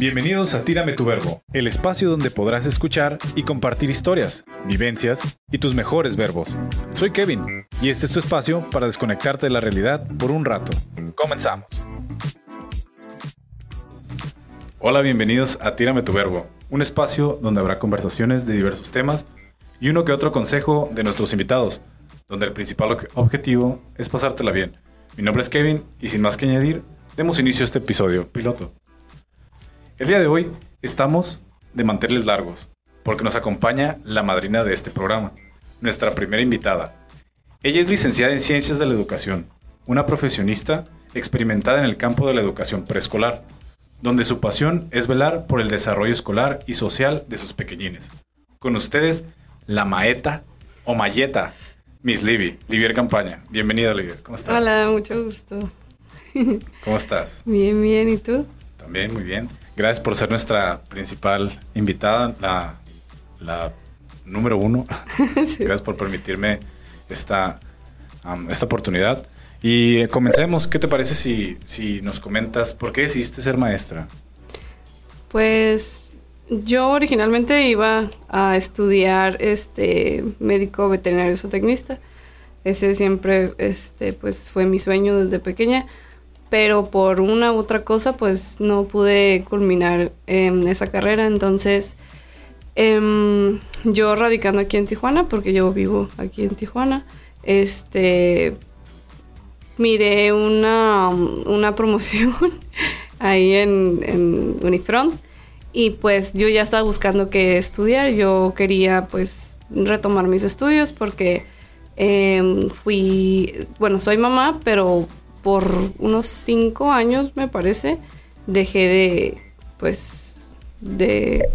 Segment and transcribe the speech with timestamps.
[0.00, 5.58] Bienvenidos a Tírame tu Verbo, el espacio donde podrás escuchar y compartir historias, vivencias y
[5.58, 6.56] tus mejores verbos.
[6.94, 10.72] Soy Kevin y este es tu espacio para desconectarte de la realidad por un rato.
[11.14, 11.66] Comenzamos.
[14.78, 19.26] Hola, bienvenidos a Tírame tu Verbo, un espacio donde habrá conversaciones de diversos temas
[19.80, 21.82] y uno que otro consejo de nuestros invitados,
[22.26, 24.78] donde el principal objetivo es pasártela bien.
[25.18, 26.84] Mi nombre es Kevin y sin más que añadir,
[27.18, 28.72] demos inicio a este episodio piloto.
[30.00, 31.40] El día de hoy estamos
[31.74, 32.70] de manteles largos,
[33.02, 35.32] porque nos acompaña la madrina de este programa,
[35.82, 37.06] nuestra primera invitada.
[37.62, 39.46] Ella es licenciada en Ciencias de la Educación,
[39.84, 43.44] una profesionista experimentada en el campo de la educación preescolar,
[44.00, 48.10] donde su pasión es velar por el desarrollo escolar y social de sus pequeñines.
[48.58, 49.24] Con ustedes,
[49.66, 50.44] la maeta
[50.86, 51.52] o mayeta,
[52.00, 53.44] Miss Libby, Livier Campaña.
[53.50, 54.22] Bienvenida, Livier.
[54.22, 54.62] ¿Cómo estás?
[54.62, 55.58] Hola, mucho gusto.
[56.84, 57.42] ¿Cómo estás?
[57.44, 58.08] Bien, bien.
[58.08, 58.46] ¿Y tú?
[58.80, 59.48] También, muy bien.
[59.76, 62.34] Gracias por ser nuestra principal invitada,
[63.40, 63.72] la,
[64.24, 64.84] número uno.
[65.58, 66.60] Gracias por permitirme
[67.08, 67.60] esta,
[68.48, 69.26] esta oportunidad.
[69.62, 70.66] Y comencemos.
[70.66, 74.08] ¿Qué te parece si, si nos comentas por qué decidiste ser maestra?
[75.28, 76.00] Pues
[76.48, 81.98] yo originalmente iba a estudiar este médico veterinario zootecnista.
[82.64, 85.86] Ese siempre este pues fue mi sueño desde pequeña
[86.50, 91.96] pero por una u otra cosa pues no pude culminar em, esa carrera, entonces
[92.74, 97.06] em, yo radicando aquí en Tijuana, porque yo vivo aquí en Tijuana,
[97.44, 98.56] este
[99.78, 102.34] miré una, una promoción
[103.18, 105.14] ahí en, en Unifront
[105.72, 111.44] y pues yo ya estaba buscando qué estudiar, yo quería pues retomar mis estudios porque
[111.96, 115.06] em, fui, bueno, soy mamá, pero
[115.42, 117.98] por unos cinco años, me parece,
[118.46, 119.38] dejé de,
[119.78, 120.48] pues,
[120.80, 121.48] de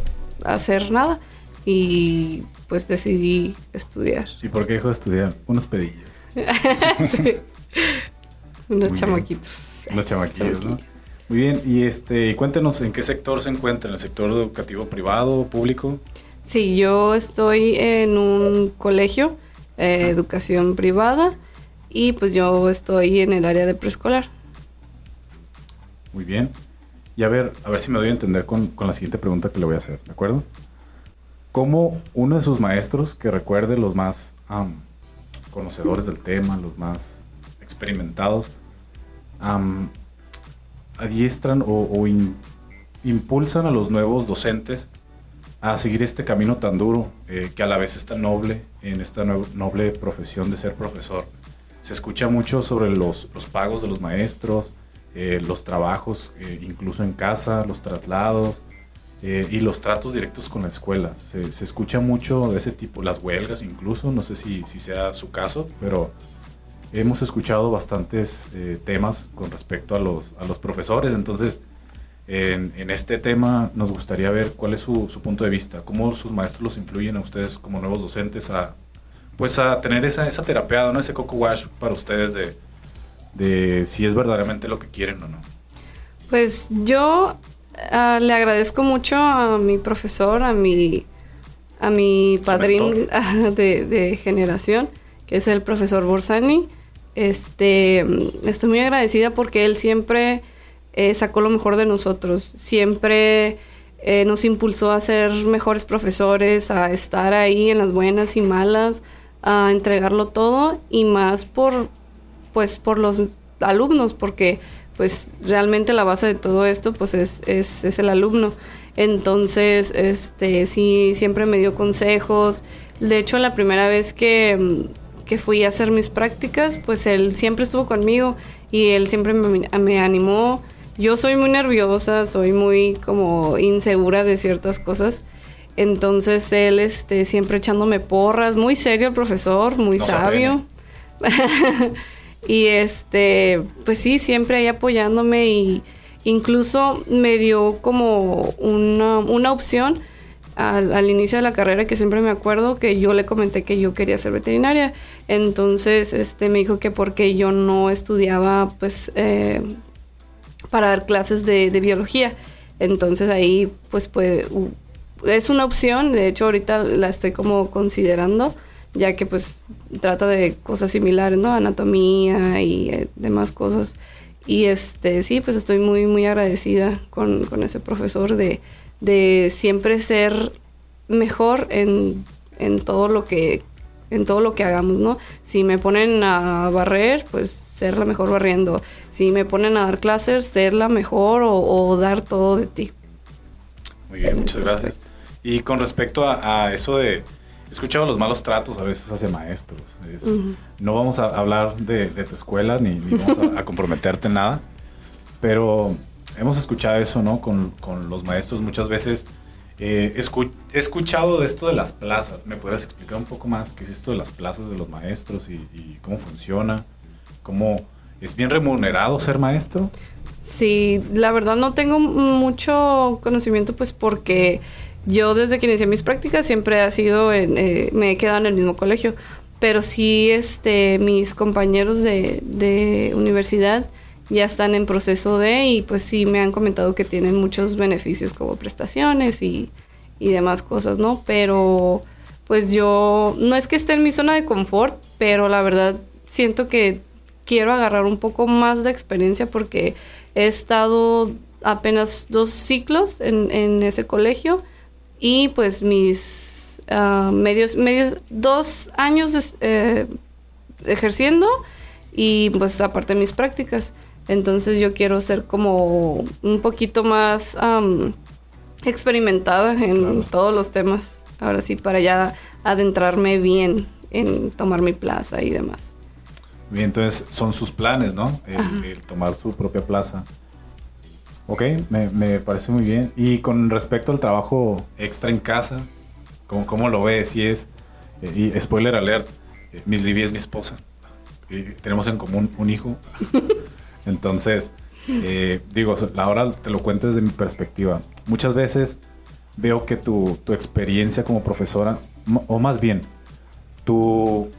[0.44, 1.20] hacer nada
[1.66, 4.28] y pues decidí estudiar.
[4.42, 5.34] ¿Y por qué dejó de estudiar?
[5.48, 6.10] Unos pedillos.
[8.70, 9.52] Unos chamaquitos.
[9.92, 10.80] Unos chamaquitos, ¿no?
[11.28, 15.46] Muy bien, y este, cuéntenos en qué sector se encuentra, en el sector educativo privado,
[15.46, 16.00] público.
[16.46, 19.36] Sí, yo estoy en un colegio,
[19.78, 21.36] eh, educación privada,
[21.96, 24.28] y pues yo estoy en el área de preescolar.
[26.12, 26.50] Muy bien.
[27.16, 29.60] Y a ver, a ver si me doy a entender con, la siguiente pregunta que
[29.60, 30.44] le voy a hacer, ¿de acuerdo?
[31.54, 34.34] ¿Cómo uno de sus maestros, que recuerde los más
[35.52, 37.20] conocedores del tema, los más
[37.62, 38.48] experimentados,
[40.98, 42.06] adiestran o,
[43.06, 44.90] impulsan a los nuevos docentes
[45.62, 49.00] a seguir este camino tan duro, eh, que a la vez es tan noble en
[49.00, 51.24] esta noble profesión de ser profesor?
[51.86, 54.72] Se escucha mucho sobre los, pagos de los maestros,
[55.14, 58.64] eh, los trabajos, eh, incluso en casa, los traslados
[59.22, 61.14] eh, y los tratos directos con la escuela.
[61.14, 65.68] Se, escucha mucho de ese tipo, las huelgas incluso, no sé si, sea su caso,
[65.80, 66.10] pero
[66.92, 68.48] hemos escuchado bastantes
[68.84, 71.62] temas con respecto a los, a los profesores, entonces...
[72.28, 76.32] En, este tema nos gustaría ver cuál es su, su, punto de vista, cómo sus
[76.32, 78.74] maestros los influyen a ustedes como nuevos docentes a,
[79.38, 81.00] pues a tener esa, esa terapia, ¿no?
[81.00, 82.56] Ese coco wash para ustedes de,
[83.34, 85.38] de si es verdaderamente lo que quieren o no.
[86.30, 87.38] Pues yo
[87.92, 91.06] ah, le agradezco mucho a mi profesor, a mi,
[91.80, 92.90] a mi padrino
[93.52, 94.90] de, de, generación,
[95.28, 96.68] que es el profesor Borsani.
[97.16, 98.06] Este,
[98.46, 100.44] estoy muy agradecida porque él siempre
[100.94, 103.58] eh, sacó lo mejor de nosotros, siempre
[104.00, 109.02] eh, nos impulsó a ser mejores profesores, a estar ahí en las buenas y malas,
[109.46, 111.88] a entregarlo todo y más por
[112.52, 113.22] pues por los
[113.62, 114.60] alumnos porque
[114.98, 118.54] pues realmente la base de todo esto pues es, es, el alumno.
[118.96, 122.64] Entonces este sí siempre me dio consejos.
[123.00, 124.88] De hecho la primera vez que,
[125.26, 128.36] que fui a hacer mis prácticas pues él siempre estuvo conmigo
[128.72, 130.64] y él siempre me, me animó.
[130.98, 135.24] Yo soy muy nerviosa soy muy como insegura de ciertas cosas
[135.78, 140.64] entonces él este, siempre echándome porras, muy serio el profesor, muy sabio.
[142.48, 145.84] y este, pues sí, siempre ahí apoyándome y
[146.24, 150.00] incluso me dio como una, una opción
[150.56, 153.78] al, al, inicio de la carrera que siempre me acuerdo que yo le comenté que
[153.78, 154.94] yo quería ser veterinaria.
[155.28, 159.62] Entonces este, me dijo que porque yo no estudiaba pues eh,
[160.70, 162.34] para dar clases de, de biología.
[162.80, 164.46] Entonces ahí pues, pues
[165.26, 168.54] es una opción, de hecho ahorita la estoy como considerando,
[168.94, 169.62] ya que pues
[170.02, 171.54] trata de cosas similares, ¿no?
[171.54, 173.96] Anatomía y eh, demás cosas.
[174.46, 178.62] Y este, sí, pues estoy muy, muy agradecida con, con ese profesor de,
[179.02, 180.52] de siempre ser
[181.08, 182.26] mejor en,
[182.58, 183.64] en todo lo que
[184.12, 185.18] en todo lo que hagamos, ¿no?
[185.44, 188.82] Si me ponen a barrer, pues ser la mejor barriendo.
[189.10, 192.92] Si me ponen a dar clases, ser la mejor o, dar todo de ti.
[194.10, 195.00] Muy bien, muchas gracias.
[195.48, 199.80] Y con respecto a, eso de, he escuchado los malos tratos a veces hacia maestros.
[200.80, 204.68] No vamos a hablar de, tu escuela ni, vamos a, comprometerte en nada,
[205.40, 205.96] pero
[206.40, 207.42] hemos escuchado eso, ¿no?
[207.42, 209.28] Con, con los maestros muchas veces
[209.78, 210.20] eh,
[210.74, 212.48] he escuchado de esto de las plazas.
[212.48, 215.48] ¿Me podrías explicar un poco más qué es esto de las plazas de los maestros
[215.52, 216.86] y, cómo funciona?
[217.44, 217.82] ¿Cómo
[218.20, 219.92] es bien remunerado ser maestro?
[220.44, 224.60] Sí, la verdad no tengo mucho conocimiento pues porque
[225.06, 228.54] yo desde que inicié mis prácticas siempre ha sido, eh, me he quedado en el
[228.54, 229.16] mismo colegio,
[229.60, 233.86] pero sí este, mis compañeros de, universidad
[234.30, 238.34] ya están en proceso de y pues sí me han comentado que tienen muchos beneficios
[238.34, 239.70] como prestaciones y,
[240.18, 241.24] y demás cosas, ¿no?
[241.28, 242.02] Pero
[242.48, 245.96] pues yo no es que esté en mi zona de confort, pero la verdad
[246.30, 247.02] siento que
[247.46, 249.94] quiero agarrar un poco más de experiencia porque
[250.34, 251.32] he estado
[251.62, 254.64] apenas dos ciclos en, en ese colegio
[255.20, 260.08] y pues mis uh, medios, medios, dos años eh,
[260.86, 261.48] ejerciendo
[262.14, 263.94] y pues aparte mis prácticas.
[264.28, 267.56] Entonces yo quiero ser como un poquito más
[268.84, 271.22] experimentada en todos los temas.
[271.40, 272.34] Ahora sí, para ya
[272.64, 275.94] adentrarme bien en tomar mi plaza y demás.
[276.70, 278.40] Bien, entonces son sus planes, ¿no?
[278.48, 280.24] El, tomar su propia plaza.
[281.48, 283.12] Ok, me, parece muy bien.
[283.16, 285.80] Y con respecto al trabajo extra en casa,
[286.48, 287.30] ¿cómo, cómo lo ves?
[287.30, 287.68] Si es,
[288.22, 289.28] eh, y spoiler alert,
[289.72, 290.76] eh, Miss Libby es mi esposa.
[291.50, 292.96] Y tenemos en común un hijo.
[294.06, 294.72] Entonces,
[295.08, 298.02] eh, digo, ahora te lo cuento desde mi perspectiva.
[298.26, 299.00] Muchas veces
[299.58, 302.00] veo que tu, experiencia como profesora,
[302.48, 303.02] o más bien,
[303.84, 304.50] tu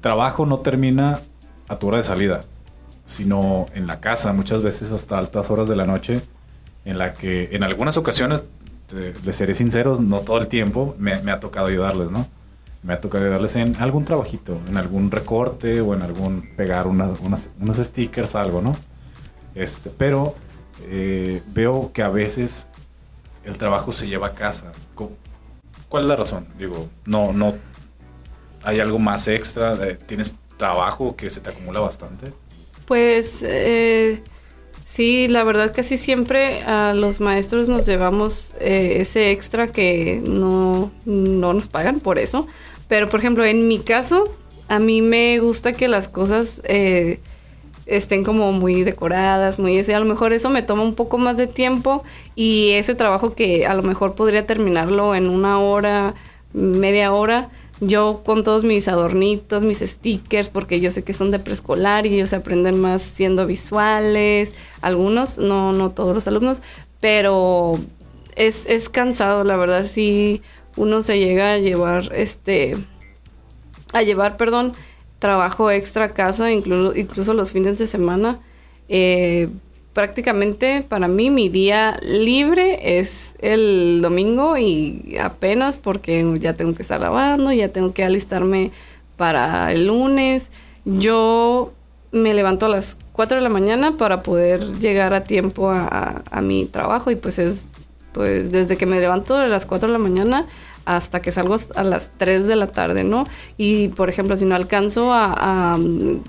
[0.00, 1.20] trabajo no termina
[1.68, 2.42] a tu hora de salida,
[3.06, 6.22] sino en la casa, muchas veces hasta altas horas de la noche,
[6.84, 8.44] en la que en algunas ocasiones,
[9.24, 12.26] les seré sinceros, no todo el tiempo, me, ha tocado ayudarles, ¿no?
[12.82, 17.76] Me ha tocado ayudarles en algún trabajito, en algún recorte o en algún pegar unos
[17.76, 18.76] stickers, algo, ¿no?
[19.54, 20.34] Este, pero
[20.88, 22.68] eh, veo que a veces
[23.44, 24.72] el trabajo se lleva a casa.
[25.88, 26.46] ¿Cuál es la razón?
[26.58, 27.54] Digo, no, no.
[28.62, 29.76] ¿Hay algo más extra?
[30.06, 32.32] ¿Tienes trabajo que se te acumula bastante?
[32.86, 34.22] Pues eh,
[34.84, 40.92] sí, la verdad casi siempre a los maestros nos llevamos eh, ese extra que no,
[41.04, 42.46] no nos pagan por eso.
[42.88, 44.24] Pero por ejemplo, en mi caso,
[44.68, 47.20] a mí me gusta que las cosas eh,
[47.86, 51.36] estén como muy decoradas, muy ese, a lo mejor eso me toma un poco más
[51.36, 52.02] de tiempo
[52.34, 56.14] y ese trabajo que a lo mejor podría terminarlo en una hora,
[56.52, 61.38] media hora, yo con todos mis adornitos, mis stickers, porque yo sé que son de
[61.38, 66.62] preescolar y ellos aprenden más siendo visuales, algunos, no, no todos los alumnos,
[67.00, 67.78] pero
[68.36, 70.42] es, es cansado, la verdad, si
[70.76, 72.76] uno se llega a llevar, este,
[73.92, 74.72] a llevar, perdón,
[75.18, 78.40] trabajo extra a casa, incluso, incluso los fines de semana.
[78.88, 79.48] Eh,
[79.94, 86.82] prácticamente para mí mi día libre es el domingo y apenas porque ya tengo que
[86.82, 88.72] estar lavando, ya tengo que alistarme
[89.16, 90.50] para el lunes.
[90.84, 91.72] Yo
[92.10, 96.40] me levanto a las 4 de la mañana para poder llegar a tiempo a, a
[96.42, 97.66] mi trabajo y pues es
[98.12, 100.46] pues desde que me levanto de las 4 de la mañana
[100.84, 103.26] hasta que salgo a las 3 de la tarde, ¿no?
[103.56, 105.78] Y por ejemplo, si no alcanzo a,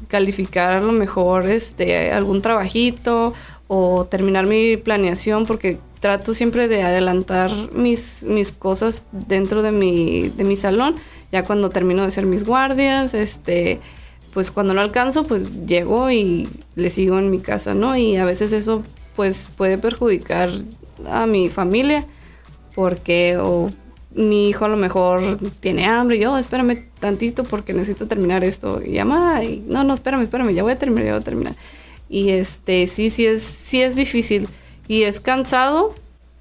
[0.08, 3.34] calificar a lo mejor este, algún trabajito
[3.68, 10.30] o terminar mi planeación, porque trato siempre de adelantar mis, mis cosas dentro de mi,
[10.30, 10.96] de mi salón,
[11.32, 13.80] ya cuando termino de hacer mis guardias, este
[14.34, 17.96] pues cuando no alcanzo, pues llego y le sigo en mi casa, ¿no?
[17.96, 18.84] Y a veces eso
[19.16, 20.50] pues puede perjudicar
[21.10, 22.06] a mi familia
[22.76, 23.70] porque o
[24.14, 28.82] mi hijo a lo mejor tiene hambre, y yo, espérame tantito porque necesito terminar esto.
[28.84, 31.56] Y llama, y, no, no, espérame, espérame, ya voy a terminar, ya voy a terminar.
[32.10, 34.48] Y este, sí, sí es, sí es difícil
[34.88, 35.96] y es cansado,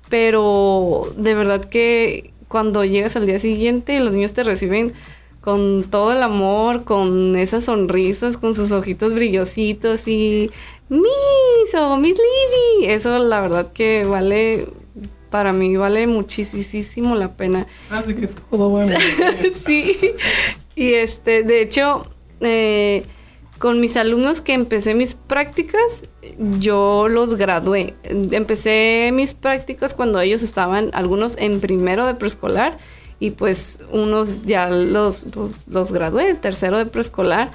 [0.09, 4.93] pero de verdad que cuando llegas al día siguiente y los niños te reciben
[5.41, 10.51] con todo el amor, con esas sonrisas, con sus ojitos brillositos y
[10.89, 14.67] Miss o Miss Libby, eso la verdad que vale
[15.35, 17.67] para mí vale muchísimo la pena.
[17.91, 18.97] Así que todo vale.
[19.67, 20.13] sí.
[20.77, 22.07] Y este, de hecho,
[22.41, 23.03] eh,
[23.65, 26.05] con mis alumnos que empecé mis prácticas,
[26.61, 27.95] yo los gradué.
[28.03, 32.77] Empecé mis prácticas cuando ellos estaban, algunos en primero de preescolar
[33.21, 35.25] y pues unos ya los,
[35.67, 37.53] los gradué, tercero de preescolar.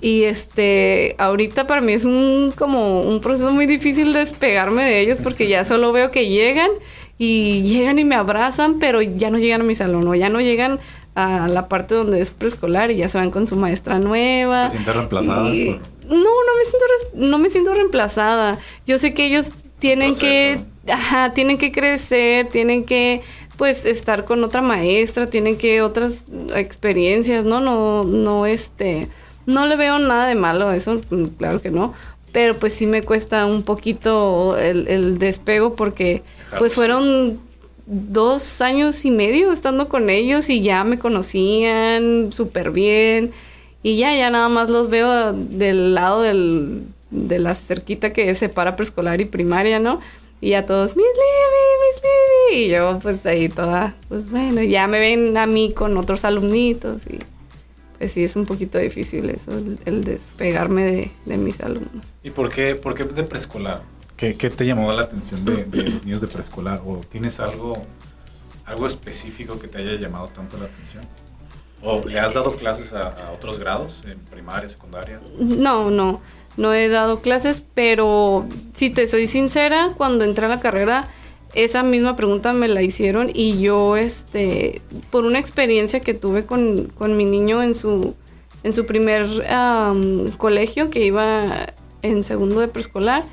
[0.00, 5.20] Y este, ahorita para mí es un como un proceso muy difícil despegarme de ellos
[5.22, 6.70] porque ya solo veo que llegan
[7.18, 10.40] y llegan y me abrazan, pero ya no llegan a mi salón o ya no
[10.40, 10.80] llegan
[11.14, 14.64] a la parte donde es preescolar y ya se van con su maestra nueva.
[14.64, 15.42] ¿Te sientes reemplazada?
[15.42, 18.58] No, no me siento no me siento reemplazada.
[18.86, 19.46] Yo sé que ellos
[19.78, 23.22] tienen que ajá, tienen que crecer, tienen que
[23.56, 26.22] pues estar con otra maestra, tienen que otras
[26.54, 27.60] experiencias, ¿no?
[27.60, 29.08] No no este
[29.44, 31.94] no le veo nada de malo a eso, mm, claro que no.
[32.32, 36.22] Pero pues sí me cuesta un poquito el, el despego porque
[36.58, 37.40] pues fueron
[37.86, 43.32] dos años y medio estando con ellos y ya me conocían súper bien.
[43.82, 48.76] Y ya, ya nada más los veo del lado del, de la cerquita que separa
[48.76, 50.00] preescolar y primaria, ¿no?
[50.40, 52.64] Y a todos, Miss Libby, Miss Libby.
[52.64, 57.02] Y yo, pues ahí toda, pues bueno, ya me ven a mí con otros alumnitos.
[57.06, 57.18] Y
[57.98, 59.52] pues sí, es un poquito difícil eso,
[59.84, 62.06] el, despegarme de, de, mis alumnos.
[62.24, 63.82] ¿Y por qué, por qué de preescolar?
[64.22, 66.80] ¿Qué, ¿Qué, te llamó la atención de, los niños de preescolar?
[66.86, 67.84] ¿O tienes algo,
[68.64, 71.02] algo específico que te haya llamado tanto la atención?
[71.82, 75.20] ¿O le has dado clases a, otros grados, en primaria, secundaria?
[75.40, 76.20] No, no,
[76.56, 81.08] no he dado clases, pero si te soy sincera, cuando entré a la carrera,
[81.52, 86.92] esa misma pregunta me la hicieron y yo, este, por una experiencia que tuve con,
[86.96, 88.14] con mi niño en su,
[88.62, 89.26] en su primer
[90.38, 93.24] colegio, que iba en segundo de preescolar,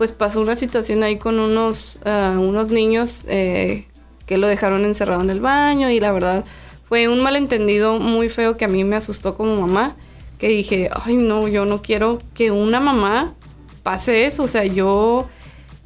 [0.00, 3.84] pues pasó una situación ahí con unos, uh, unos niños eh,
[4.24, 6.46] que lo dejaron encerrado en el baño y la verdad
[6.88, 9.96] fue un malentendido muy feo que a mí me asustó como mamá,
[10.38, 13.34] que dije, ay no, yo no quiero que una mamá
[13.82, 15.28] pase eso, o sea, yo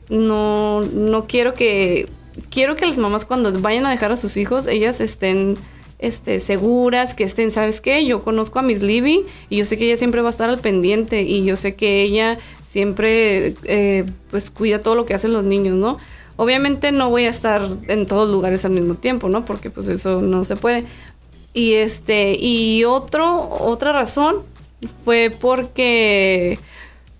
[0.08, 2.08] no, no quiero que,
[2.50, 5.56] quiero que las mamás cuando vayan a dejar a sus hijos, ellas estén
[5.98, 8.06] este, seguras, que estén, ¿sabes qué?
[8.06, 10.60] Yo conozco a Miss Libby y yo sé que ella siempre va a estar al
[10.60, 12.38] pendiente y yo sé que ella
[12.74, 15.98] siempre eh, pues cuida todo lo que hacen los niños, ¿no?
[16.34, 19.44] Obviamente no voy a estar en todos lugares al mismo tiempo, ¿no?
[19.44, 20.84] Porque pues eso no se puede.
[21.52, 24.42] Y este, y otro, otra razón
[25.04, 26.58] fue porque,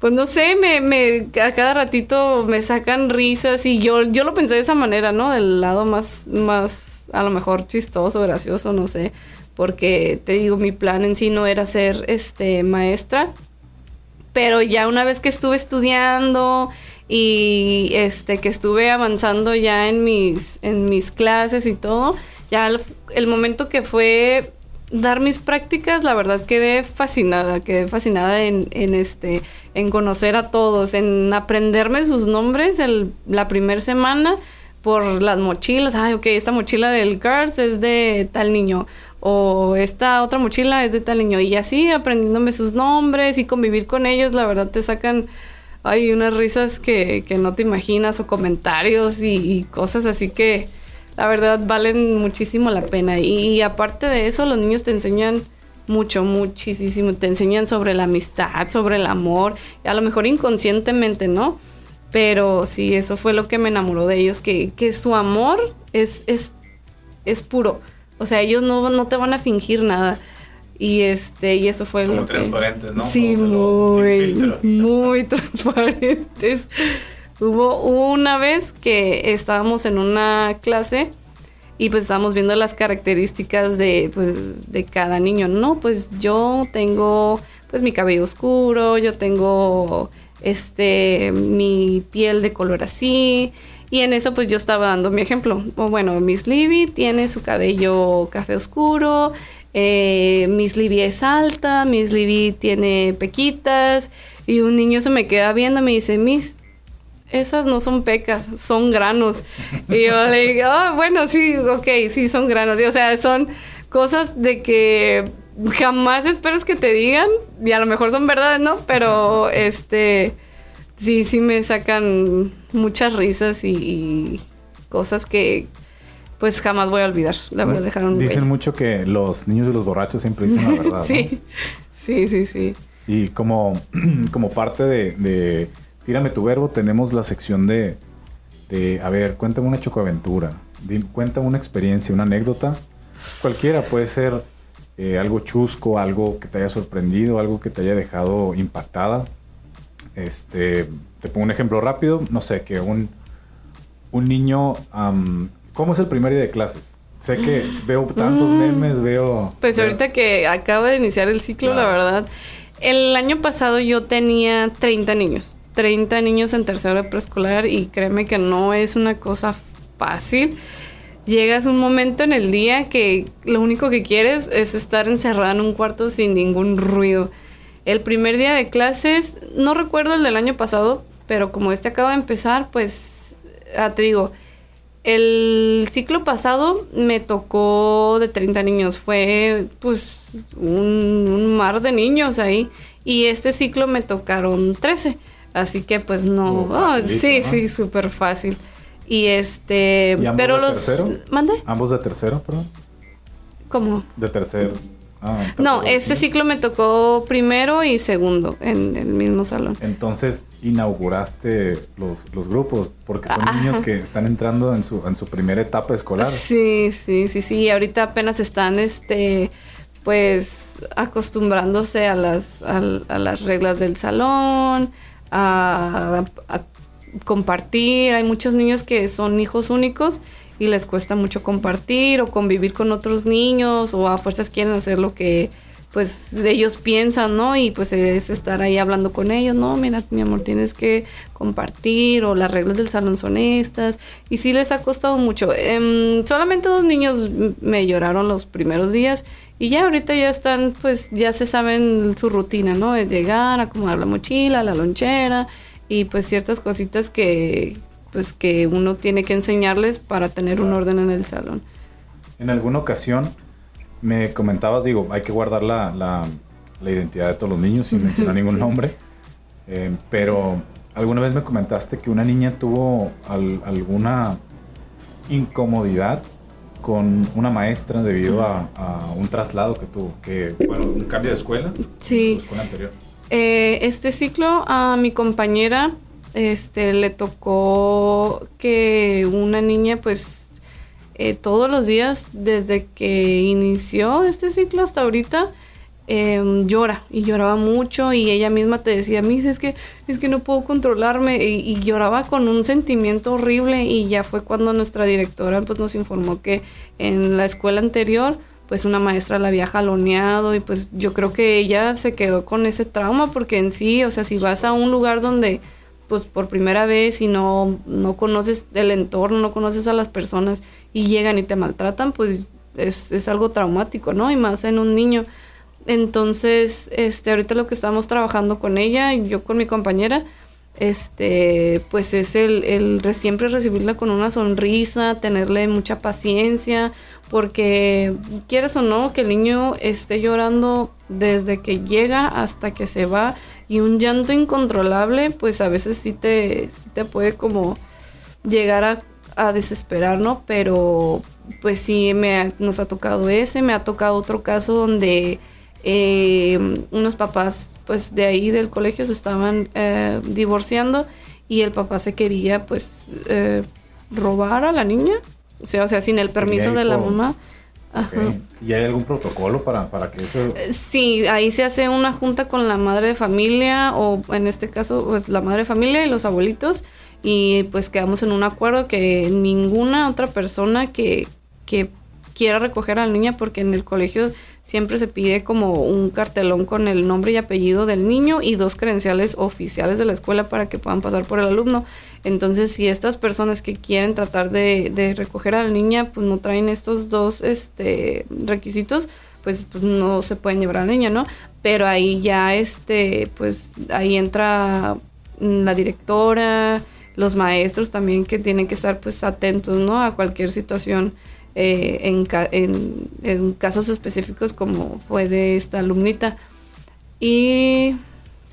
[0.01, 4.35] pues no sé, me, me, a cada ratito me sacan risas y yo, yo lo
[4.35, 5.31] pensé de esa manera, ¿no?
[5.31, 9.13] Del lado más, más, a lo mejor chistoso, gracioso, no sé.
[9.55, 13.35] Porque te digo, mi plan en sí no era ser, este, maestra,
[14.35, 16.69] pero ya una vez que estuve estudiando
[17.09, 22.15] y este que estuve avanzando ya en mis en mis clases y todo,
[22.51, 22.69] ya
[23.15, 24.53] el, momento que fue
[24.91, 29.41] dar mis prácticas, la verdad quedé fascinada, quedé fascinada en, en este
[29.75, 34.37] en conocer a todos, en aprenderme sus nombres el, la primera semana
[34.83, 35.95] por las mochilas.
[35.95, 38.87] Ay, ok, esta mochila del CARS es de tal niño
[39.27, 41.41] o esta otra mochila es de tal niño.
[41.41, 45.29] Y así aprendiéndome sus nombres y convivir con ellos, la verdad te sacan
[45.83, 50.69] hay unas risas que, que, no te imaginas o comentarios y, cosas así que
[51.17, 53.19] la verdad valen muchísimo la pena.
[53.19, 55.43] Y, y, aparte de eso los niños te enseñan
[55.87, 59.55] mucho, muchísimo, te enseñan sobre la amistad, sobre el amor,
[59.85, 61.59] a lo mejor inconscientemente, ¿no?
[62.13, 66.25] Pero sí, eso fue lo que me enamoró de ellos, que, que su amor es,
[66.27, 66.51] es,
[67.25, 67.81] es puro
[68.19, 70.19] o sea, ellos no, no te van a fingir nada.
[70.79, 73.07] Y este, y eso fue Son muy transparentes, ¿no?
[73.07, 76.63] Sí, muy, muy transparentes.
[77.41, 81.11] Hubo una vez que estábamos en una clase
[81.79, 85.49] y pues estábamos viendo las características de, pues, de cada niño.
[85.49, 87.41] No, pues yo tengo
[87.71, 90.11] pues mi cabello oscuro, yo tengo
[90.43, 93.53] este mi piel de color así,
[93.95, 95.63] y en eso pues yo estaba dando mi ejemplo.
[95.77, 99.33] O bueno, Miss Libby tiene su cabello café oscuro,
[99.73, 104.11] eh, Miss Libby es alta, Miss Libby tiene pequitas
[104.49, 106.57] y un niño se me queda viendo y me dice, Miss,
[107.31, 109.45] esas no son pecas, son granos.
[109.89, 112.81] Y yo le digo, oh, bueno, sí, ok, sí, son granos.
[112.81, 113.47] Y, o sea, son
[113.91, 115.31] cosas de que
[115.73, 117.29] jamás esperas que te digan
[117.65, 118.77] y a lo mejor son verdades, ¿no?
[118.89, 120.35] Pero este
[120.97, 124.41] sí, sí me sacan muchas risas y, y,
[124.89, 125.67] cosas que
[126.39, 127.35] pues jamás voy a olvidar.
[127.51, 128.19] La verdad, dejaron.
[128.19, 131.05] Dicen mucho que los niños de los borrachos siempre dicen la verdad.
[131.07, 131.39] sí, ¿no?
[132.05, 132.75] sí, sí, sí.
[133.07, 133.81] Y como,
[134.31, 135.69] como parte de, de,
[136.05, 137.97] Tírame tu verbo, tenemos la sección de,
[138.69, 140.51] de a ver, cuéntame una chocoaventura,
[141.13, 142.77] cuéntame una experiencia, una anécdota.
[143.41, 144.43] Cualquiera puede ser
[144.99, 149.25] eh, algo chusco, algo que te haya sorprendido, algo que te haya dejado impactada.
[150.17, 150.89] Este,
[151.21, 153.09] te pongo un ejemplo rápido, no sé, que un,
[154.13, 154.75] un niño,
[155.73, 156.99] ¿cómo es el primer día de clases?
[157.19, 158.59] Sé que veo tantos mm.
[158.59, 159.53] memes, veo...
[159.61, 162.27] Pues ahorita que acaba de iniciar el ciclo, la verdad,
[162.81, 168.39] el año pasado yo tenía 30 niños, 30 niños en tercero preescolar y créeme que
[168.39, 169.55] no es una cosa
[169.99, 170.57] fácil
[171.27, 175.61] llegas un momento en el día que lo único que quieres es estar encerrada en
[175.61, 177.31] un cuarto sin ningún ruido.
[177.85, 182.11] El primer día de clases, no recuerdo el del año pasado, pero como este acaba
[182.11, 183.35] de empezar, pues
[183.77, 184.33] ah, te digo,
[185.05, 190.21] el ciclo pasado me tocó de 30 niños, fue pues
[190.57, 192.71] un, mar de niños ahí,
[193.05, 195.19] y este ciclo me tocaron 13,
[195.53, 198.57] así que pues no, oh, sí, sí, súper fácil.
[199.07, 200.17] Y este.
[200.35, 200.87] pero los.
[200.87, 201.19] Tercero?
[201.31, 201.63] ¿Mande?
[201.67, 202.67] ¿Ambos de tercero, perdón?
[203.69, 204.03] ¿Cómo?
[204.17, 204.73] De tercero.
[205.27, 209.75] Ah, no, este ciclo me tocó primero y segundo en el mismo salón.
[209.81, 215.25] Entonces inauguraste los, los grupos, porque son niños que están entrando en su, en su
[215.25, 216.31] primera etapa escolar.
[216.31, 217.71] Sí, sí, sí, sí.
[217.71, 219.51] Ahorita apenas están, este,
[220.03, 224.93] pues, acostumbrándose a las, a, las reglas del salón,
[225.31, 226.61] a, a
[227.25, 228.13] compartir.
[228.13, 230.21] Hay muchos niños que son hijos únicos
[230.59, 234.99] y les cuesta mucho compartir o convivir con otros niños o a fuerzas quieren hacer
[234.99, 235.51] lo que
[235.95, 237.55] pues ellos piensan, ¿no?
[237.55, 242.25] Y pues es estar ahí hablando con ellos, no, mira, mi amor, tienes que compartir
[242.25, 244.01] o las reglas del salón son estas.
[244.29, 245.55] Y sí les ha costado mucho.
[245.55, 247.31] Em, solamente dos niños
[247.61, 249.25] me lloraron los primeros días
[249.61, 252.97] y ya ahorita ya están, pues ya se saben su rutina, ¿no?
[252.97, 255.47] Es llegar, acomodar la mochila, la lonchera
[255.89, 257.77] y pues ciertas cositas que
[258.15, 261.63] pues que uno tiene que enseñarles para tener un orden en el salón.
[262.39, 263.29] En alguna ocasión
[264.03, 266.27] me comentabas, digo, hay que guardar la, la,
[266.91, 268.95] identidad de todos los niños sin mencionar ningún nombre,
[269.67, 270.63] eh, pero
[270.95, 274.39] alguna vez me comentaste que una niña tuvo alguna
[275.29, 276.23] incomodidad
[276.83, 278.69] con una maestra debido a,
[279.17, 282.35] un traslado que tuvo, que, bueno, un cambio de escuela sí.
[282.35, 282.93] en su escuela anterior.
[283.31, 285.95] Eh, este ciclo a mi compañera
[286.35, 290.51] este, le tocó que una niña pues
[291.15, 295.53] eh, todos los días desde que inició este ciclo hasta ahorita
[296.09, 299.77] em, llora y lloraba mucho y ella misma te decía, Miss, es que,
[300.09, 304.43] es que no puedo controlarme y, y, lloraba con un sentimiento horrible y ya fue
[304.43, 306.63] cuando nuestra directora pues nos informó que
[306.99, 308.37] en la escuela anterior
[308.69, 312.67] pues una maestra la había jaloneado y pues yo creo que ella se quedó con
[312.67, 315.61] ese trauma porque en sí, o sea, si vas a un lugar donde
[316.09, 320.63] pues por primera vez y no, no conoces el entorno, no conoces a las personas
[320.93, 324.31] y llegan y te maltratan, pues es, es algo traumático, ¿no?
[324.31, 325.25] Y más en un niño.
[325.87, 330.25] Entonces, este, ahorita lo que estamos trabajando con ella y yo con mi compañera,
[330.79, 336.93] este, pues es el, el siempre recibirla con una sonrisa, tenerle mucha paciencia,
[337.31, 338.15] porque
[338.49, 343.37] quieres o no, que el niño esté llorando desde que llega hasta que se va
[343.69, 347.79] y un llanto incontrolable, pues a veces sí te, te puede como
[348.47, 349.03] llegar a,
[349.37, 350.43] a, desesperar, ¿no?
[350.47, 351.23] Pero
[351.63, 355.39] pues sí, me nos ha tocado ese, me ha tocado otro caso donde
[355.83, 356.59] eh,
[356.91, 361.07] unos papás pues de ahí del colegio se estaban eh, divorciando
[361.47, 363.63] y el papá se quería pues eh,
[364.11, 365.17] robar a la niña,
[365.63, 367.35] o sea, o sea sin el permiso de la mamá.
[368.61, 370.55] ¿Y hay algún protocolo para, para que eso...?
[370.73, 375.05] Sí, ahí se hace una junta con la madre de familia o en este caso
[375.07, 376.83] pues la madre de familia y los abuelitos
[377.23, 381.27] y pues quedamos en un acuerdo que ninguna otra persona que,
[381.67, 381.89] que
[382.35, 384.33] quiera recoger a la niña porque en el colegio
[384.65, 388.77] siempre se pide como un cartelón con el nombre y apellido del niño y dos
[388.77, 391.85] credenciales oficiales de la escuela para que puedan pasar por el alumno.
[392.25, 396.71] Entonces, si estas personas que quieren tratar de, recoger a la niña, pues no traen
[396.71, 399.09] estos dos este, requisitos,
[399.43, 401.27] pues, pues, no se pueden llevar a la niña, ¿no?
[401.61, 404.97] Pero ahí ya, este, pues ahí entra
[405.41, 406.83] la directora,
[407.17, 410.03] los maestros también que tienen que estar pues atentos, ¿no?
[410.03, 411.13] A cualquier situación
[411.55, 416.37] eh, en, en, en, casos específicos como fue de esta alumnita.
[417.21, 417.97] Y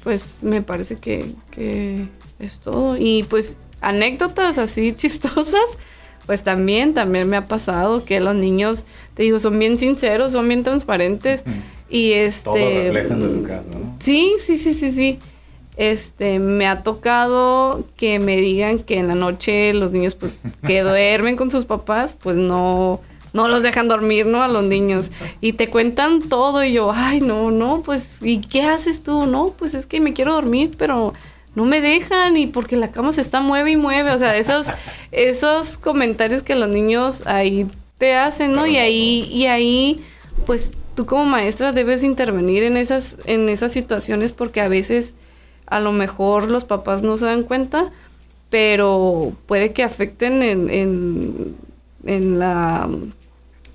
[0.04, 2.08] pues me parece que, que
[2.40, 2.98] es todo.
[2.98, 5.62] Y pues anécdotas así chistosas,
[6.26, 8.86] pues también, también me ha pasado que los niños,
[9.16, 11.44] te digo, son bien sinceros, son bien transparentes.
[11.90, 12.44] Y este...
[12.44, 13.98] Todo reflejan de su casa, ¿no?
[14.00, 15.20] Sí, sí, sí, sí, sí.
[15.82, 20.82] Este, me ha tocado que me digan que en la noche los niños, pues, que
[20.84, 23.02] duermen con sus papás, pues no,
[23.34, 24.44] no los dejan dormir, ¿no?
[24.44, 25.10] A los niños.
[25.42, 29.26] Y te cuentan todo y yo, ay, no, no, pues, ¿y qué haces tú?
[29.26, 31.16] No, pues es que me quiero dormir, pero
[31.56, 34.12] no me dejan y porque la cama se está mueve y mueve.
[34.12, 34.68] O sea, esos,
[35.12, 37.66] esos comentarios que los niños ahí
[37.98, 38.68] te hacen, ¿no?
[38.68, 40.00] Y ahí, y ahí,
[40.46, 45.16] pues tú como maestra debes intervenir en esas, en esas situaciones porque a veces
[45.72, 47.92] a lo mejor los papás no se dan cuenta,
[48.50, 51.56] pero puede que afecten en, en,
[52.06, 52.90] en la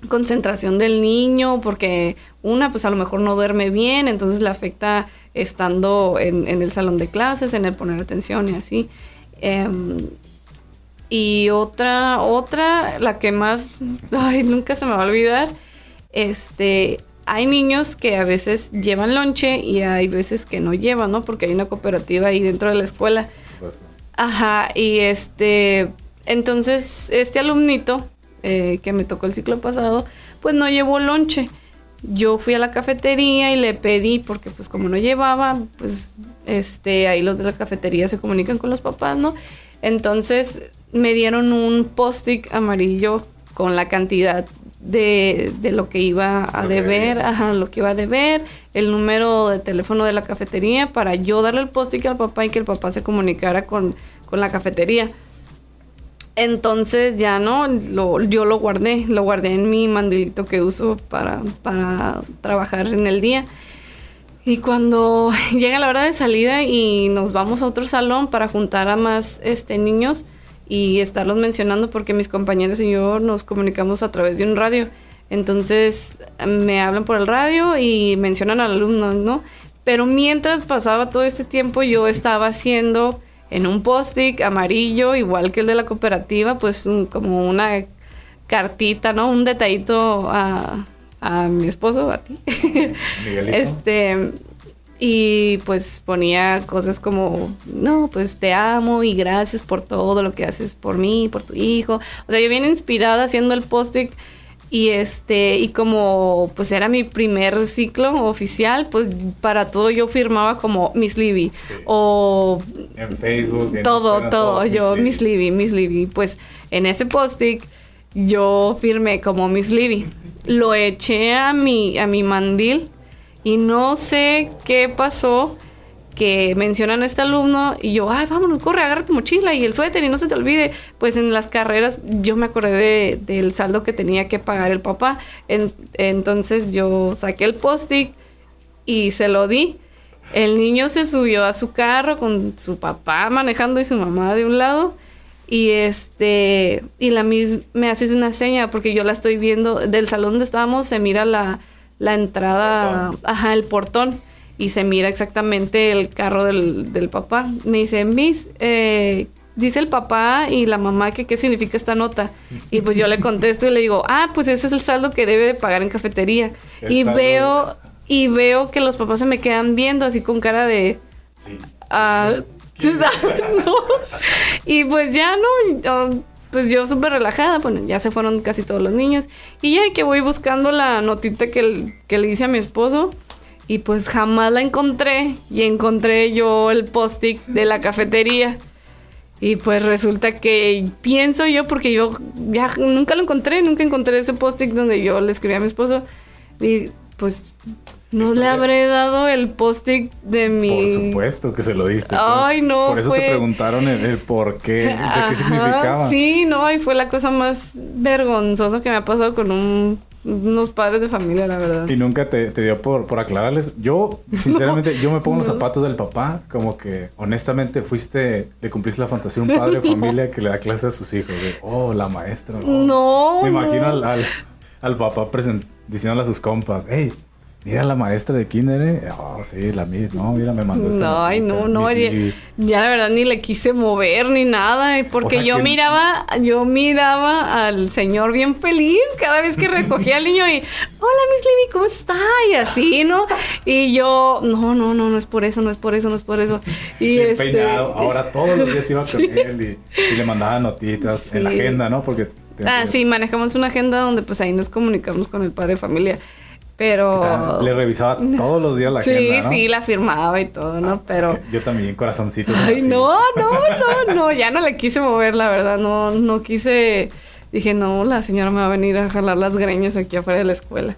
[0.07, 5.09] concentración del niño, porque una, pues a lo mejor no duerme bien, entonces le afecta
[5.33, 8.89] estando en, en el salón de clases, en el poner atención y así.
[9.41, 9.97] Em,
[11.09, 13.79] y otra, otra, la que más,
[14.11, 15.49] ay, nunca se me va a olvidar,
[16.13, 21.23] este, hay niños que a veces llevan lonche y hay veces que no llevan, ¿no?
[21.23, 23.29] Porque hay una cooperativa ahí dentro de la escuela.
[24.15, 25.91] Ajá, y este,
[26.25, 28.07] entonces, este alumnito
[28.43, 30.05] eh, que me tocó el ciclo pasado,
[30.41, 31.49] pues no llevó lonche.
[32.01, 37.09] Yo fui a la cafetería y le pedí, porque pues como no llevaba, pues este,
[37.09, 39.35] ahí los de la cafetería se comunican con los papás, ¿no?
[39.81, 40.61] Entonces
[40.93, 44.45] me dieron un post-it amarillo con la cantidad
[44.79, 49.49] de, de, lo que iba a deber, ajá, lo que iba a deber, el número
[49.49, 52.65] de teléfono de la cafetería para yo darle el post-it al papá y que el
[52.65, 53.95] papá se comunicara con,
[54.27, 55.09] con la cafetería.
[56.35, 61.41] Entonces ya no, lo, yo lo guardé, lo guardé en mi mandilito que uso para,
[61.63, 63.45] para trabajar en el día.
[64.45, 68.87] Y cuando llega la hora de salida y nos vamos a otro salón para juntar
[68.87, 70.23] a más este, niños
[70.69, 74.89] y estarlos mencionando porque mis compañeros y yo nos comunicamos a través de un radio.
[75.29, 79.43] Entonces me hablan por el radio y mencionan al alumno, ¿no?
[79.83, 85.61] Pero mientras pasaba todo este tiempo yo estaba haciendo en un post-it amarillo, igual que
[85.61, 87.85] el de la cooperativa, pues como una
[88.47, 89.29] cartita, ¿no?
[89.29, 90.85] Un detallito a,
[91.21, 92.37] a mi esposo, a ti.
[93.47, 94.33] este,
[94.99, 100.45] y pues ponía cosas como, no, pues te amo y gracias por todo lo que
[100.45, 101.99] haces por mí, por tu hijo.
[102.27, 104.11] O sea, yo bien inspirada haciendo el post-it
[104.69, 110.57] y este, y como pues era mi primer ciclo oficial, pues para todo yo firmaba
[110.57, 111.51] como Miss Libby.
[111.85, 112.61] O
[112.95, 116.07] en Facebook, en todo, todo, yo Miss Libby, Miss Libby.
[116.07, 116.39] Pues
[116.71, 117.63] en ese post-it
[118.15, 120.07] yo firmé como Miss Libby.
[120.45, 122.89] Lo eché a mi, a mi mandil
[123.47, 125.57] y no sé qué pasó
[126.15, 129.73] que mencionan a este alumno y yo, ay, vámonos, corre, agarra tu mochila y el
[129.73, 130.73] suéter y no se te olvide.
[130.97, 135.19] Pues en las carreras yo me acordé del saldo que tenía que pagar el papá.
[135.47, 138.11] entonces yo saqué el post-it
[138.85, 139.77] y se lo di.
[140.33, 144.45] El niño se subió a su carro con su papá manejando y su mamá de
[144.45, 144.97] un lado.
[145.47, 150.09] Y este, y la misma me hace una seña porque yo la estoy viendo del
[150.09, 151.61] salón donde estábamos, se mira la,
[151.99, 154.21] la entrada, ajá, el portón
[154.57, 157.47] y se mira exactamente el carro del, del papá.
[157.63, 162.31] Me dice, Miss, eh, dice el papá y la mamá que qué significa esta nota.
[162.71, 165.25] Y pues yo le contesto y le digo, ah, pues ese es el saldo que
[165.25, 166.53] debe de pagar en cafetería.
[166.87, 167.75] y veo,
[168.07, 170.99] y veo que los papás se me quedan viendo así con cara de...
[171.33, 171.59] Sí.
[171.89, 172.33] Ah,
[172.83, 173.75] no.
[174.65, 178.93] Y pues ya no, pues yo súper relajada, bueno, ya se fueron casi todos los
[178.93, 179.27] niños.
[179.61, 183.11] Y ya que voy buscando la notita que, que le hice a mi esposo.
[183.67, 185.35] Y pues jamás la encontré.
[185.49, 188.57] Y encontré yo el post-it de la cafetería.
[189.39, 192.17] Y pues resulta que pienso yo, porque yo
[192.49, 196.03] ya nunca lo encontré, nunca encontré ese post-it donde yo le escribí a mi esposo.
[196.59, 197.55] Y pues
[198.17, 200.69] no le habré dado el post-it de mi.
[200.69, 202.09] Por supuesto que se lo diste.
[202.09, 202.21] Pues.
[202.23, 202.87] Ay, no.
[202.87, 204.97] Por eso te preguntaron el, por qué, de
[205.29, 206.09] qué significaba.
[206.09, 210.71] Sí, no, y fue la cosa más vergonzosa que me ha pasado con un unos
[210.71, 211.87] padres de familia, la verdad.
[211.87, 213.73] Y nunca te, te dio por, por aclararles.
[213.77, 219.01] Yo, sinceramente, yo me pongo los zapatos del papá, como que honestamente fuiste, le cumpliste
[219.01, 221.29] la fantasía a un padre de familia que le da clase a sus hijos.
[221.29, 222.59] De, oh, la maestra.
[222.59, 223.41] No.
[223.43, 224.25] Me imagino al, al,
[224.81, 225.29] al papá
[225.87, 227.13] diciéndole a sus compas, hey,
[227.67, 229.09] Mira la maestra de kinder, ¿eh?
[229.17, 230.23] Oh, sí, la misma.
[230.23, 231.91] No, mira, me mandó esta No, ay, no, no.
[231.91, 232.09] Ya,
[232.55, 234.97] ya, la verdad ni le quise mover ni nada.
[234.97, 240.23] Eh, porque yo miraba, yo miraba al señor bien feliz cada vez que recogía al
[240.23, 242.17] niño y, hola, Miss Libby, ¿cómo está?
[242.49, 243.25] Y así, ¿no?
[243.65, 246.23] Y yo, no, no, no, no es por eso, no es por eso, no es
[246.23, 246.61] por eso.
[247.01, 247.51] Y este...
[247.51, 247.95] peinado.
[247.95, 252.01] Ahora todos los días iba con él y, le mandaba notitas en la agenda, ¿no?
[252.01, 252.29] Porque...
[252.65, 256.19] Ah, sí, manejamos una agenda donde pues ahí nos comunicamos con el padre de familia.
[256.77, 257.59] Pero...
[257.61, 261.01] Le revisaba todos los días la agenda, Sí, sí, la firmaba y todo, ¿no?
[261.05, 261.39] Pero...
[261.51, 262.53] Yo también, corazoncito.
[262.55, 263.51] Ay, no, no,
[264.07, 267.09] no, no, ya no le quise mover, la verdad, no, no quise
[267.51, 270.45] dije, no, la señora me va a venir a jalar las greñas aquí afuera de
[270.45, 270.95] la escuela.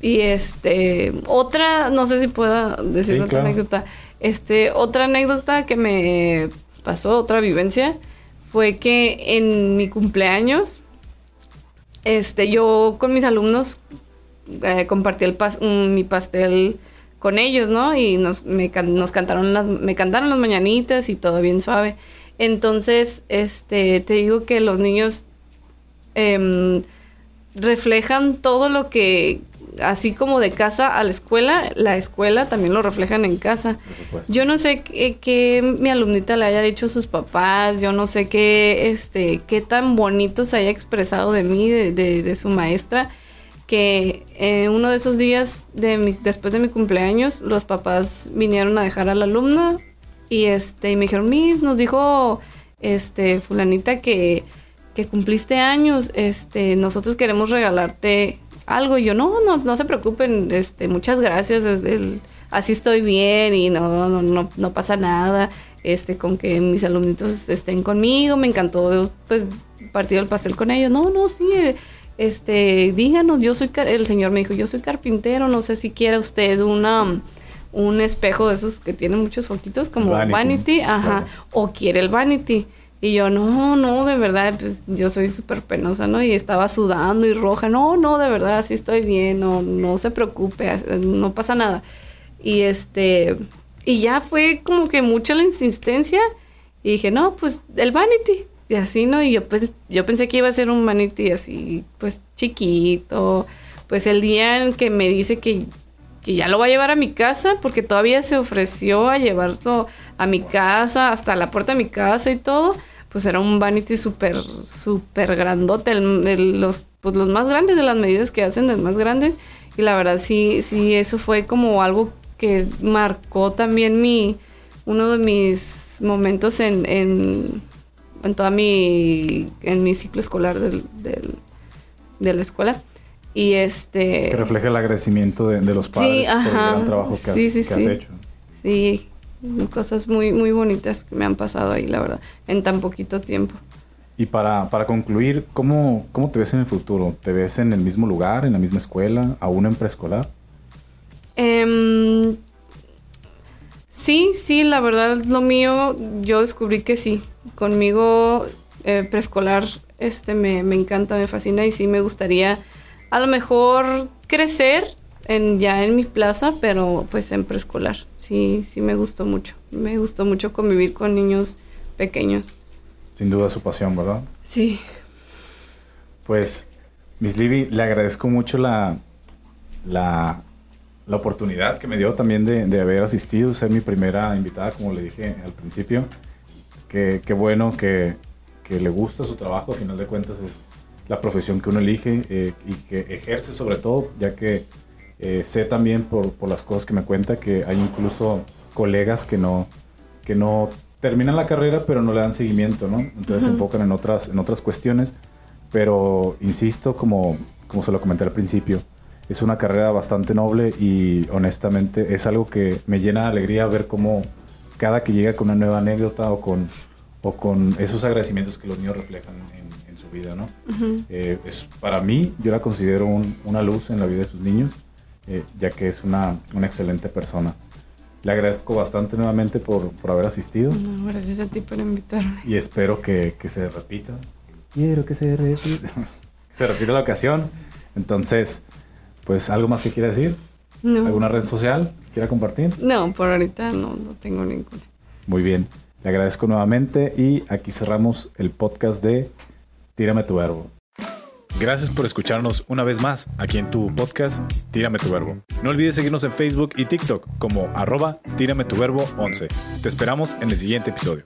[0.00, 3.84] Y este, otra, no sé si pueda decir otra anécdota.
[4.20, 6.50] Este, otra anécdota que me
[6.84, 7.96] pasó, otra vivencia,
[8.52, 10.80] fue que en mi cumpleaños,
[12.04, 13.78] este, yo con mis alumnos
[14.62, 15.36] eh, compartí el
[15.90, 16.78] mi pastel
[17.18, 17.96] con ellos, ¿no?
[17.96, 21.96] Y nos, me, nos cantaron las, me cantaron las mañanitas y todo bien suave.
[22.38, 25.24] Entonces, este, te digo que los niños
[26.14, 26.82] em,
[27.54, 29.40] reflejan todo lo que,
[29.82, 33.78] así como de casa a la escuela, la escuela también lo reflejan en casa.
[34.28, 38.28] Yo no sé qué, mi alumnita le haya dicho a sus papás, yo no sé
[38.28, 43.10] qué, este, qué tan bonito se haya expresado de mí, de, de, su maestra,
[43.68, 48.82] que eh, uno de esos días de después de mi cumpleaños, los papás vinieron a
[48.82, 49.76] dejar a la alumna
[50.30, 52.40] y este, y me dijeron, nos dijo
[52.80, 54.44] este fulanita que,
[54.94, 58.96] que cumpliste años, este, nosotros queremos regalarte algo.
[58.96, 61.64] Y yo, no, no, no se preocupen, este, muchas gracias,
[62.50, 65.50] así estoy bien y no, no, no, no pasa nada.
[65.84, 69.44] Este, con que mis alumnitos estén conmigo, me encantó, pues,
[69.92, 70.90] partir el pastel con ellos.
[70.90, 71.44] No, no, sí,
[72.18, 76.18] este, díganos, yo soy, el señor me dijo, yo soy carpintero, no sé si quiere
[76.18, 77.22] usted una,
[77.72, 82.66] un espejo de esos que tienen muchos foquitos como vanity, ajá, o quiere el vanity.
[83.00, 86.20] Y yo, no, no, de verdad, pues yo soy súper penosa, ¿no?
[86.20, 90.10] Y estaba sudando y roja, no, no, de verdad, sí estoy bien, no, no se
[90.10, 91.84] preocupe, no pasa nada.
[92.42, 93.36] Y este,
[93.84, 96.20] y ya fue como que mucha la insistencia
[96.82, 98.47] y dije, no, pues el vanity.
[98.68, 99.22] Y así, ¿no?
[99.22, 103.46] Y yo pues, yo pensé que iba a ser un vanity así, pues chiquito.
[103.86, 105.64] Pues el día en que me dice que,
[106.22, 109.86] que ya lo va a llevar a mi casa, porque todavía se ofreció a llevarlo
[110.18, 112.76] a mi casa, hasta la puerta de mi casa y todo
[113.08, 118.30] pues era un vanity súper, súper grandote, los, pues los más grandes de las medidas
[118.30, 119.34] que hacen, los más grandes.
[119.76, 124.36] Y la verdad sí, sí, eso fue como algo que marcó también mi,
[124.84, 127.62] uno de mis momentos en, en,
[128.22, 131.34] en toda mi, en mi ciclo escolar del, del,
[132.20, 132.80] de la escuela.
[133.34, 134.30] Y este...
[134.30, 137.86] Que refleja el agradecimiento de, los padres por el gran trabajo que, has, que has
[137.86, 138.08] hecho.
[138.62, 139.08] Sí,
[139.72, 143.54] cosas muy, muy bonitas que me han pasado ahí, la verdad, en tan poquito tiempo.
[144.16, 147.14] Y para, para concluir, ¿cómo, ¿cómo te ves en el futuro?
[147.22, 150.28] ¿Te ves en el mismo lugar, en la misma escuela, aún en preescolar?
[151.36, 152.36] Em,
[153.98, 157.22] sí, sí, la verdad, lo mío, yo descubrí que sí.
[157.54, 158.46] Conmigo
[158.84, 159.64] eh, preescolar
[159.98, 162.58] este, me, me encanta, me fascina y sí me gustaría
[163.10, 167.96] a lo mejor crecer en, ya en mi plaza, pero pues en preescolar.
[168.18, 169.54] Sí, sí me gustó mucho.
[169.70, 171.56] Me gustó mucho convivir con niños
[171.96, 172.46] pequeños.
[173.14, 174.22] Sin duda su pasión, ¿verdad?
[174.44, 174.80] Sí.
[176.26, 176.66] Pues,
[177.20, 178.98] Miss Libby, le agradezco mucho la,
[179.86, 180.42] la,
[181.08, 184.92] la oportunidad que me dio también de, de, haber asistido, ser mi primera invitada, como
[184.92, 186.04] le dije al principio.
[186.86, 188.14] Qué, qué bueno que,
[188.62, 190.60] que, le gusta su trabajo, al final de cuentas es
[191.08, 194.64] la profesión que uno elige eh, y que ejerce sobre todo, ya que
[195.18, 198.42] eh, sé también por, por, las cosas que me cuenta que hay incluso
[198.74, 199.66] colegas que no,
[200.24, 200.68] que no
[201.00, 203.00] terminan la carrera pero no le dan seguimiento, ¿no?
[203.00, 205.14] Entonces se enfocan en otras, en otras cuestiones.
[205.72, 208.80] Pero insisto, como, como se lo comenté al principio,
[209.28, 213.86] es una carrera bastante noble y honestamente es algo que me llena de alegría ver
[213.86, 214.22] cómo
[214.76, 216.68] cada que llega con una nueva anécdota o con,
[217.22, 220.46] o con esos agradecimientos que los niños reflejan en, en su vida, ¿no?
[221.08, 223.06] Eh, es, para mí, yo la considero
[223.44, 224.74] una luz en la vida de sus niños
[225.30, 227.54] eh, ya que es una, una, excelente persona.
[228.22, 230.72] Le agradezco bastante nuevamente por, por haber asistido.
[231.06, 232.40] gracias a ti por invitarme.
[232.46, 234.14] Y espero que, que se repita.
[234.72, 235.90] Quiero que se repita.
[236.50, 237.50] se repita la ocasión.
[237.94, 238.62] Entonces,
[239.28, 240.36] pues, ¿algo más que quiera decir?
[240.82, 241.06] No.
[241.06, 242.72] ¿Alguna red social que quiera compartir?
[242.80, 244.82] No, por ahorita no, no tengo ninguna.
[245.26, 245.68] Muy bien.
[246.02, 249.30] Le agradezco nuevamente y aquí cerramos el podcast de
[249.96, 250.70] Tírame tu verbo.
[251.60, 255.36] Gracias por escucharnos una vez más aquí en tu podcast Tírame tu Verbo.
[255.62, 259.48] No olvides seguirnos en Facebook y TikTok como arroba Tírame tu Verbo 11.
[259.82, 261.24] Te esperamos en el siguiente episodio.